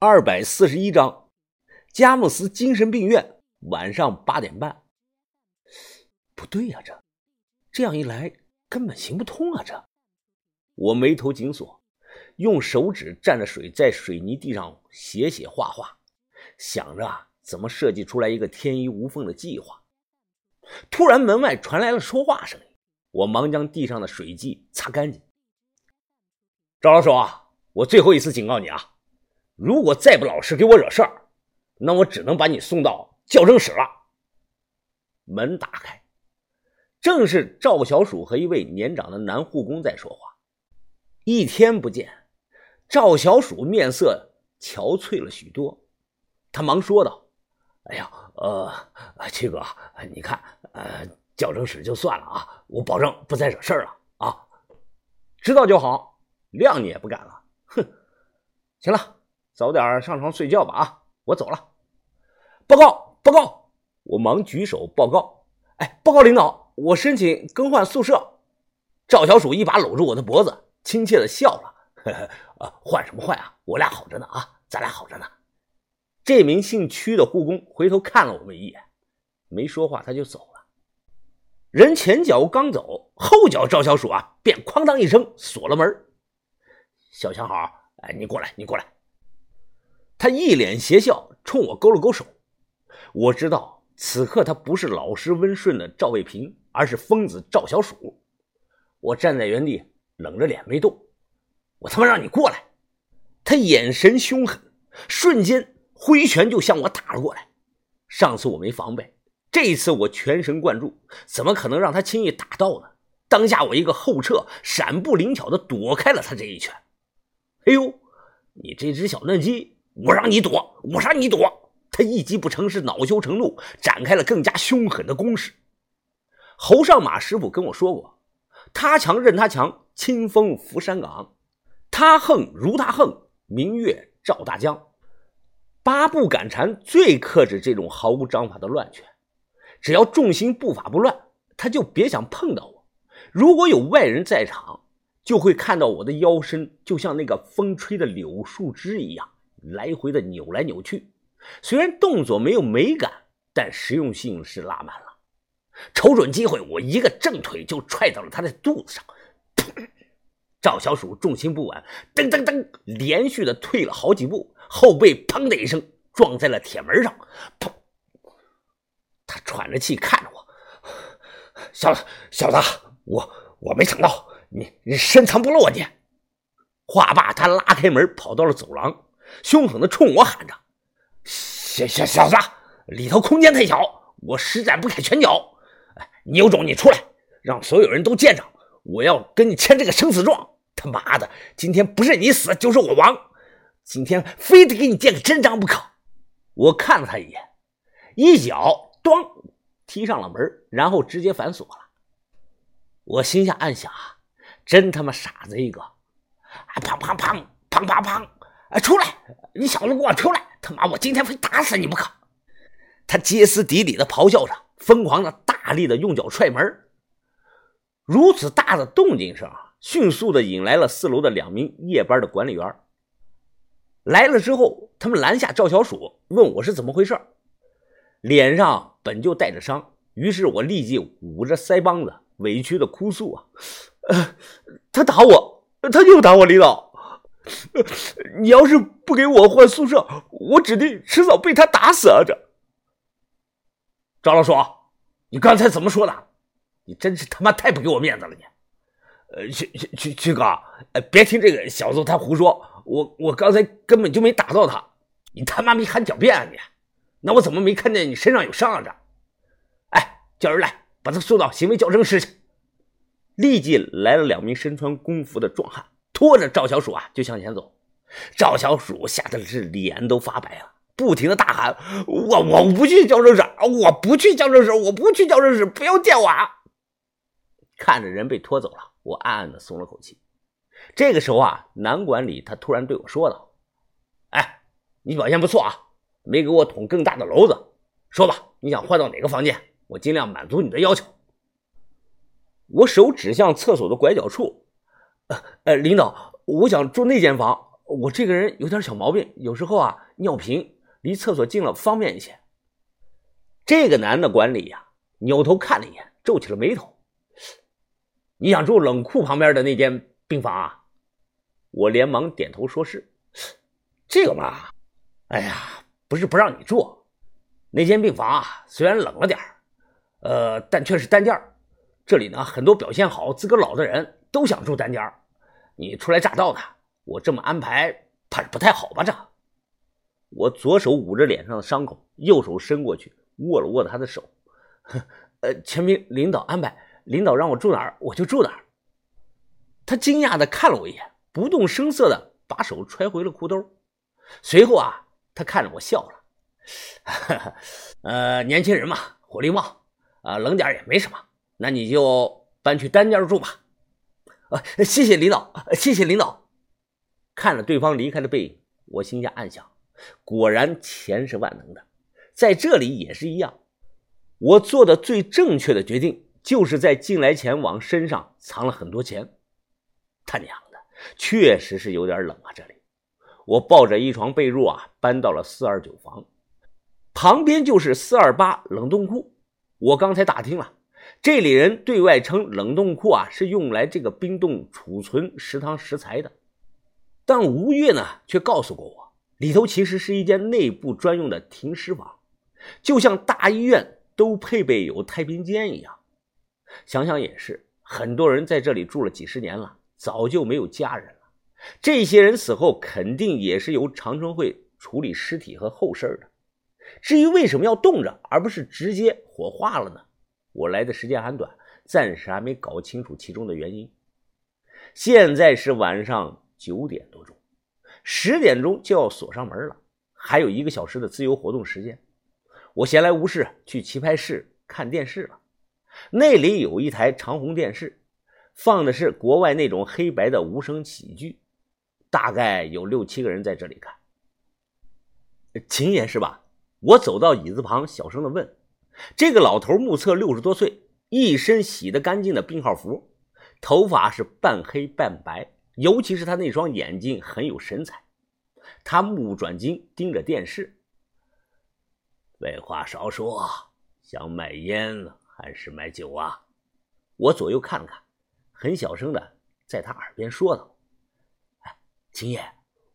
[0.00, 1.30] 二百四十一章，
[1.92, 4.82] 佳木斯精神病院，晚上八点半。
[6.34, 7.02] 不对呀，这
[7.70, 8.30] 这样一来
[8.68, 9.62] 根本行不通啊！
[9.64, 9.88] 这，
[10.74, 11.80] 我眉头紧锁，
[12.36, 15.96] 用手指蘸着水在水泥地上写写画画，
[16.58, 19.80] 想着怎么设计出来一个天衣无缝的计划。
[20.90, 22.66] 突然，门外传来了说话声音，
[23.12, 25.22] 我忙将地上的水迹擦干净。
[26.80, 27.10] 赵老鼠，
[27.72, 28.90] 我最后一次警告你啊！
[29.56, 31.22] 如果再不老实给我惹事儿，
[31.76, 33.86] 那我只能把你送到矫正室了。
[35.24, 36.02] 门打开，
[37.00, 40.36] 正是赵小鼠和一位年长的男护工在说话。
[41.24, 42.12] 一天不见，
[42.88, 45.84] 赵小鼠面色憔悴了许多，
[46.52, 47.26] 他忙说道
[47.84, 48.72] ：“哎呀，呃，
[49.30, 49.62] 七哥，
[50.10, 50.42] 你看，
[50.72, 54.36] 呃，矫正室就算了啊，我保证不再惹事儿了啊。
[55.38, 56.12] 知道就好。”
[56.54, 57.84] 谅你也不敢了，哼！
[58.78, 59.16] 行了，
[59.54, 61.02] 早点上床睡觉吧啊！
[61.24, 61.68] 我走了。
[62.66, 63.70] 报告，报告！
[64.02, 65.46] 我忙举手报告。
[65.76, 68.40] 哎，报告领导，我申请更换宿舍。
[69.06, 71.74] 赵小鼠一把搂住我的脖子，亲切的笑了。
[71.94, 73.56] 呵呵，啊，换什么换啊？
[73.64, 75.26] 我俩好着呢啊，咱俩好着呢。
[76.24, 78.82] 这名姓屈的护工回头看了我们一眼，
[79.48, 80.64] 没说话，他就走了。
[81.70, 86.06] 人前脚刚走，后脚赵小鼠啊，便哐当一声锁了门。
[87.12, 87.70] 小强好，
[88.02, 88.93] 哎，你过来，你过来。
[90.24, 92.24] 他一脸邪笑，冲我勾了勾手。
[93.12, 98.18] 我知道此刻他不是老实温顺的赵卫平，而是疯子赵小鼠。
[99.00, 99.84] 我站在原地，
[100.16, 100.98] 冷着脸没动。
[101.78, 102.64] 我他妈让你过来！
[103.44, 104.58] 他眼神凶狠，
[105.08, 107.48] 瞬间挥拳就向我打了过来。
[108.08, 109.14] 上次我没防备，
[109.52, 112.88] 这一次我全神贯注，怎么可能让他轻易打到呢？
[113.28, 116.72] 当下我一个后撤，闪步灵巧的躲开了他这一拳。
[117.66, 117.92] 哎呦，
[118.54, 121.70] 你这只小嫩鸡，我让你躲，我让你躲！
[121.90, 125.52] 他一击不成，是恼羞成怒，展开了更加凶狠的攻势。
[126.56, 128.18] 侯上马师傅跟我说过，
[128.72, 131.36] 他强任他强，清风拂山岗；
[131.90, 134.88] 他横如他横，明月照大江。
[135.84, 139.04] 八步赶蝉最克制这种毫无章法的乱拳，
[139.80, 141.16] 只要重心步伐不乱，
[141.56, 142.86] 他就别想碰到我。
[143.30, 144.80] 如果有外人在场，
[145.22, 149.28] 就会看到我的腰身就像那个风吹的柳树枝一样，
[149.72, 151.12] 来回的扭来扭去。
[151.62, 153.10] 虽然动作没有美感，
[153.52, 155.06] 但实用性是拉满了。
[155.94, 159.04] 瞅准机会，我一个正腿就踹到了他的肚子上。
[160.60, 165.82] 赵小鼠重心不稳，噔噔噔，连续的退了好几步，后背砰的一声
[166.12, 167.14] 撞在了铁门上。
[167.60, 167.70] 砰！
[169.26, 170.46] 他喘着气看着我，
[171.72, 172.56] 小子，小子，
[173.04, 174.28] 我我没想到。
[174.48, 175.72] 你你深藏不露啊！
[175.74, 175.84] 你
[176.86, 179.03] 话罢，他拉开门，跑到了走廊，
[179.42, 180.54] 凶狠的冲我喊着
[181.24, 182.36] ：“小小小子，
[182.86, 185.56] 里头空间太小，我施展不开拳脚。
[186.24, 187.04] 你有种，你出来，
[187.42, 188.44] 让所有人都见着，
[188.82, 190.50] 我要跟你签这个生死状。
[190.76, 193.30] 他妈的，今天不是你死就是我亡，
[193.82, 195.82] 今天非得给你见个真章不可。”
[196.54, 197.40] 我看了他一眼，
[198.14, 199.44] 一脚咣
[199.86, 201.74] 踢上了门，然后直接反锁了。
[203.04, 204.12] 我心下暗想啊。
[204.64, 205.82] 真他妈傻子一个！
[205.82, 205.92] 啊，
[206.76, 208.26] 砰砰砰砰砰砰！
[208.74, 209.04] 啊，出来！
[209.54, 210.42] 你小子给我出来！
[210.60, 212.10] 他妈，我今天非打死你不可！
[213.06, 216.80] 他歇斯底里的咆哮着，疯狂的大力的用脚踹门。
[218.04, 219.48] 如此大的动静声，
[219.78, 222.74] 迅速的引来了四楼的两名夜班的管理员。
[224.02, 227.16] 来了之后，他们拦下赵小鼠，问我是怎么回事。
[228.22, 233.44] 脸上本就带着伤，于是我立即捂着腮帮子，委屈的哭诉啊。
[234.10, 234.34] 呃，
[234.90, 236.83] 他打我，他又打我，李导。
[238.40, 242.22] 你要是不给我换宿舍，我指定迟早被他打死啊！
[242.24, 242.36] 这，
[244.22, 244.54] 张老叔，
[245.28, 246.26] 你刚才怎么说的？
[246.86, 248.34] 你真是他妈太不给我面子了！
[248.34, 248.44] 你，
[249.34, 250.42] 呃，曲曲曲曲哥，
[250.92, 254.82] 呃，别听这个小子他胡说，我我刚才根本就没打到他。
[255.32, 256.58] 你他妈没喊狡辩啊你？
[257.20, 258.82] 那我怎么没看见你身上有伤啊？
[258.82, 258.94] 这，
[259.90, 262.40] 哎，叫人来，把他送到行为矫正室去。
[263.34, 265.84] 立即来了两名身穿工服的壮汉，
[266.24, 267.74] 拖着赵小鼠啊就向前走。
[268.34, 271.76] 赵小鼠吓得是脸都发白了，不停的大喊
[272.08, 273.42] ：“我我不去矫正室，
[273.82, 276.48] 我不去矫正室，我不去矫正室，不要见我！”啊
[277.76, 280.16] 看着人被拖走了，我暗暗的松了口气。
[280.94, 283.50] 这个时候啊，男管理他突然对我说道
[284.30, 284.62] ：“哎，
[285.02, 285.76] 你表现不错啊，
[286.22, 287.54] 没给我捅更大的娄子。
[288.08, 289.60] 说吧，你想换到哪个房间？
[289.88, 291.04] 我尽量满足你的要求。”
[292.68, 294.63] 我手指向厕所的拐角处，
[295.28, 302.38] 呃呃，领导，我想住那间房，我这个人有点小毛病，有时候啊，尿频离厕所近了方便一些。
[303.64, 304.88] 这个男的管理呀，
[305.18, 306.98] 扭头看了一眼，皱起了眉头。
[308.36, 310.84] 你想住冷库旁边的那间病房啊？
[311.70, 313.10] 我连忙点头说是。
[314.06, 314.68] 这个嘛，
[315.28, 315.56] 哎呀，
[316.06, 317.04] 不是不让你住，
[317.70, 319.38] 那间病房啊，虽然冷了点
[320.20, 321.34] 呃，但却是单间
[322.04, 325.00] 这里呢，很多表现好、资格老的人都想住单间
[325.76, 326.58] 你初来乍到的，
[327.04, 329.04] 我这么安排，怕是不太好吧？
[329.04, 329.14] 这，
[330.30, 334.28] 我左手捂着脸上的伤口，右手伸过去握了握他的手。
[335.38, 338.64] 呃，全凭领导安排，领导让我住哪儿，我就住哪儿。
[339.86, 343.70] 他惊讶的看了我一眼，不动声色的把手揣回了裤兜。
[344.42, 347.54] 随后啊，他看着我笑了。
[348.02, 349.64] 呃，年轻人嘛，火力旺，
[350.22, 351.16] 啊，冷点也没什么。
[351.56, 353.60] 那你就搬去单间住吧。
[354.50, 356.48] 啊，谢谢领导，谢谢领导。
[357.34, 359.68] 看着对方离开的背影，我心下暗想：
[360.24, 361.84] 果然钱是万能的，
[362.32, 363.58] 在这里也是一样。
[364.38, 369.36] 我做的最正确的决定，就是在进来前往身上藏了很多钱。
[370.26, 370.78] 他娘的，
[371.16, 372.52] 确实是有点冷啊！
[372.54, 372.74] 这里，
[373.46, 376.24] 我抱着一床被褥啊，搬到了四二九房，
[377.12, 379.34] 旁边就是四二八冷冻库。
[379.78, 380.74] 我刚才打听了。
[381.22, 386.32] 这里人对外称冷冻库啊是用来这个冰冻储存食堂食材的，
[387.24, 392.18] 但吴越呢却告诉过我，里头其实是一间内部专用的停尸房，
[392.82, 395.94] 就像大医院都配备有太平间一样。
[396.86, 401.20] 想想也是，很多人在这里住了几十年了，早就没有家人了，
[401.80, 406.28] 这些人死后肯定也是由长春会处理尸体和后事的。
[407.00, 410.00] 至于为什么要冻着，而不是直接火化了呢？
[410.54, 411.50] 我来的时间还短，
[411.84, 413.90] 暂时还没搞清楚其中的原因。
[414.94, 417.36] 现在是晚上九点多钟，
[418.04, 419.76] 十点钟就要锁上门了，
[420.12, 421.98] 还有一个小时的自由活动时间。
[422.72, 425.38] 我闲来无事去棋牌室看电视了。
[426.10, 428.00] 那里有一台长虹电视，
[428.54, 431.40] 放的是国外那种黑白的无声喜剧，
[432.10, 433.92] 大概有六七个人在这里看。
[435.68, 436.44] 秦爷是吧？
[436.80, 438.56] 我走到椅子旁，小声的问。
[439.16, 443.10] 这个老头目测六十多岁，一身洗得干净的病号服，
[443.60, 448.04] 头发是半黑半白，尤其是他那双眼睛很有神采。
[448.82, 450.78] 他目不转睛盯着电视。
[452.38, 453.48] 废话少说，
[454.02, 456.46] 想买烟还是买酒啊？
[457.16, 458.02] 我左右看了看，
[458.52, 459.36] 很小声的
[459.66, 460.76] 在他耳边说道
[461.60, 461.76] ：“哎，
[462.12, 462.42] 秦爷，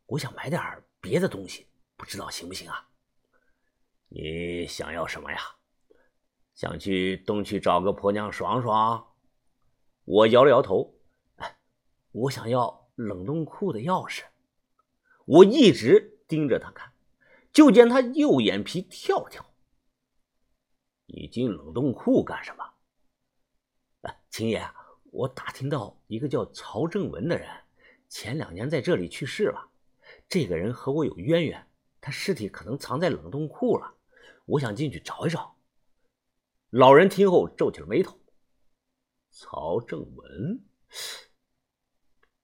[0.08, 0.62] 我想买点
[1.00, 2.90] 别的东西，不知道行不行啊？
[4.10, 5.40] 你想要什么呀？”
[6.60, 9.14] 想去东区找个婆娘爽爽，
[10.04, 10.94] 我摇了摇头。
[12.12, 14.24] 我想要冷冻库的钥匙。
[15.24, 16.92] 我一直盯着他看，
[17.54, 19.54] 就见他右眼皮跳跳。
[21.06, 22.66] 你进冷冻库干什么？
[24.30, 24.70] 秦爷，
[25.12, 27.48] 我打听到一个叫曹正文的人，
[28.10, 29.70] 前两年在这里去世了。
[30.28, 31.66] 这个人和我有渊源，
[32.02, 33.96] 他尸体可能藏在冷冻库了。
[34.44, 35.56] 我想进去找一找。
[36.72, 38.16] 老人听后皱起了眉头。
[39.32, 40.64] 曹正文，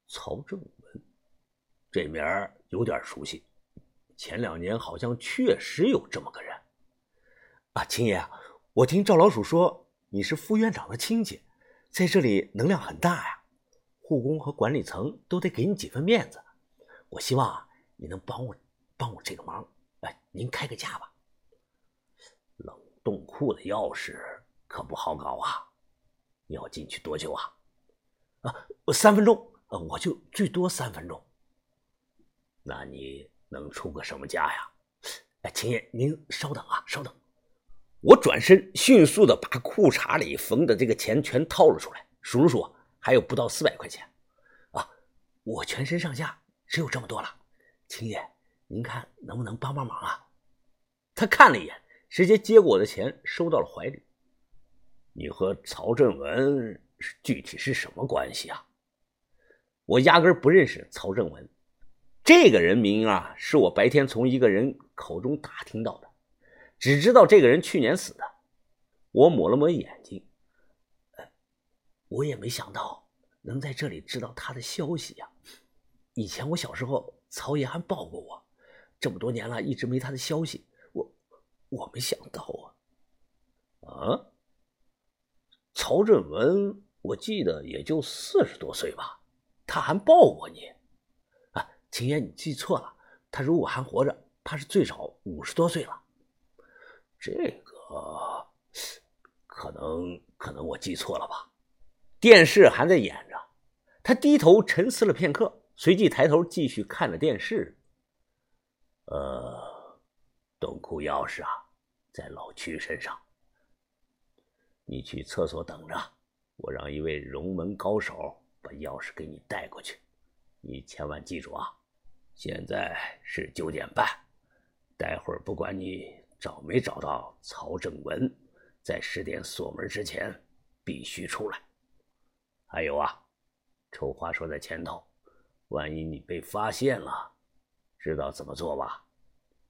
[0.07, 1.03] 曹正文，
[1.91, 3.43] 这名儿有点熟悉，
[4.15, 6.55] 前两年好像确实有这么个人。
[7.73, 8.27] 啊，秦爷，
[8.73, 11.43] 我听赵老鼠说你是副院长的亲戚，
[11.91, 13.43] 在这里能量很大呀，
[13.99, 16.41] 护工和管理层都得给你几分面子。
[17.09, 18.55] 我希望啊，你能帮我
[18.97, 19.67] 帮我这个忙，
[19.99, 21.11] 哎，您开个价吧。
[23.05, 24.17] 冻库的钥匙
[24.65, 25.63] 可不好搞啊！
[26.47, 27.53] 你要进去多久啊？
[28.41, 31.23] 啊，三分钟，呃，我就最多三分钟。
[32.63, 34.69] 那你能出个什么价呀？
[35.43, 37.15] 哎，秦爷，您稍等啊，稍等。
[38.01, 44.03] 我转身迅速的把裤衩里缝的这个钱全掏了出来，数了数，还有不到四百块钱。
[44.71, 44.89] 啊，
[45.43, 47.29] 我全身上下只有这么多了。
[47.87, 48.27] 秦爷，
[48.65, 50.27] 您看能不能帮帮忙啊？
[51.13, 51.79] 他看了一眼。
[52.15, 54.01] 直接接过我的钱，收到了怀里。
[55.11, 56.81] 你和曹振文
[57.21, 58.65] 具体是什么关系啊？
[59.83, 61.49] 我压根不认识曹振文，
[62.23, 66.07] 这个人名啊，是我白天从一个人口中打听到的，
[66.79, 68.23] 只知道这个人去年死的。
[69.11, 70.25] 我抹了抹眼睛，
[72.07, 73.09] 我也没想到
[73.41, 75.27] 能在这里知道他的消息呀。
[76.13, 78.41] 以前我小时候，曹爷还抱过我，
[79.01, 80.65] 这么多年了，一直没他的消息。
[81.75, 82.41] 我没想到
[83.81, 84.25] 啊，啊，
[85.73, 89.19] 曹振文，我记得也就四十多岁吧，
[89.67, 90.71] 他还抱过你，
[91.51, 92.95] 啊，秦爷，你记错了，
[93.29, 96.01] 他如果还活着，怕是最少五十多岁了。
[97.19, 97.33] 这
[97.65, 98.47] 个
[99.45, 101.51] 可能可能我记错了吧？
[102.19, 103.35] 电视还在演着，
[104.01, 107.77] 他低头沉思了片刻，随即抬头继续看着电视。
[109.05, 109.99] 呃，
[110.59, 111.49] 东库钥匙啊，
[112.15, 113.13] 在老区身上。
[114.85, 115.95] 你去厕所等着，
[116.55, 119.99] 我让一位龙门高手把钥匙给你带过去。
[120.61, 121.67] 你千万记住啊！
[122.33, 124.07] 现在是九点半，
[124.97, 128.33] 待会儿不管你找没找到曹正文，
[128.81, 130.33] 在十点锁门之前
[130.85, 131.61] 必须出来。
[132.65, 133.21] 还有啊，
[133.91, 135.05] 丑话说在前头，
[135.67, 137.29] 万一你被发现了，
[137.99, 139.05] 知道怎么做吧？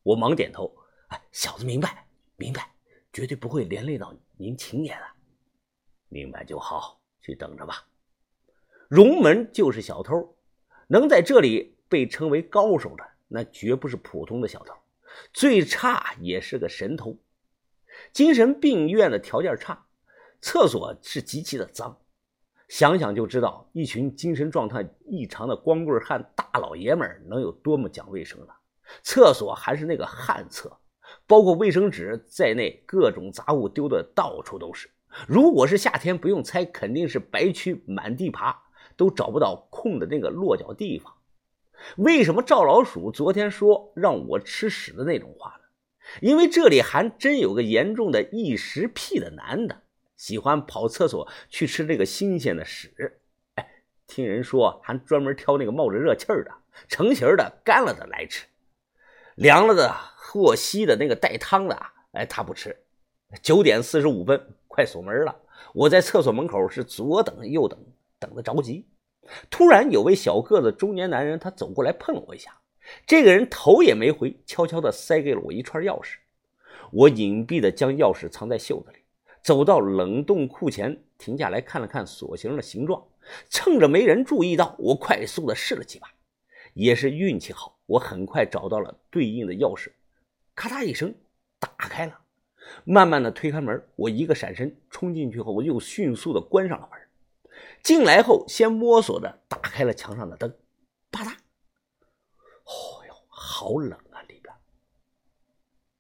[0.04, 0.72] 我忙点头，
[1.08, 2.05] 哎，小子明白，
[2.38, 2.70] 明白，
[3.14, 5.02] 绝对不会连累到您秦爷的。
[6.10, 7.88] 明白就好，去等着吧。
[8.88, 10.36] 荣门就是小偷，
[10.88, 14.74] 能在这里被称为高手的，那绝不是普通的小偷，
[15.34, 17.18] 最差也是个神偷。
[18.12, 19.86] 精神病院的条件差，
[20.42, 22.00] 厕所是极其的脏。
[22.68, 28.58] 想想就知道，一群精神状态异常的光棍汉大老爷们能有多么讲卫生了。
[29.02, 30.78] 厕所还是那个旱厕，
[31.28, 34.90] 包括卫生纸在内，各种杂物丢的到处都是。
[35.28, 38.64] 如果是夏天，不用猜，肯定是白蛆满地爬，
[38.96, 41.14] 都找不到空的那个落脚地方。
[41.98, 45.66] 为什么赵老鼠昨天说让我吃屎的那种话呢？
[46.22, 49.82] 因为这里还真有个严重的异食癖的男的。
[50.16, 53.20] 喜欢跑厕所去吃这个新鲜的屎，
[53.56, 53.68] 哎，
[54.08, 56.52] 听人说还专门挑那个冒着热气儿的，
[56.88, 58.46] 成型的干了的来吃，
[59.36, 59.94] 凉了的
[60.42, 62.76] 过稀的那个带汤的，哎，他不吃。
[63.42, 65.34] 九点四十五分，快锁门了，
[65.74, 67.80] 我在厕所门口是左等右等，
[68.20, 68.86] 等得着急。
[69.50, 72.52] 突然有位小个子中年男人，他走过来碰了我一下，
[73.08, 76.16] 这个人头也没回，悄悄地塞给了我一串钥匙，
[76.92, 78.98] 我隐蔽地将钥匙藏在袖子里。
[79.42, 83.02] 走到冷冻库前，停下来看了看锁形的形状，
[83.50, 86.08] 趁着没人注意到，我快速的试了几把，
[86.74, 89.92] 也是运气好，我很快找到了对应的钥匙，
[90.56, 91.14] 咔嚓一声
[91.60, 92.20] 打开了，
[92.86, 97.00] 慢慢的推开门，我一个闪身冲进去后，我又迅速的关上了门。
[97.84, 100.58] 进来后，先摸索着打开了墙上的灯，
[101.12, 104.00] 啪嗒，哦哟，好冷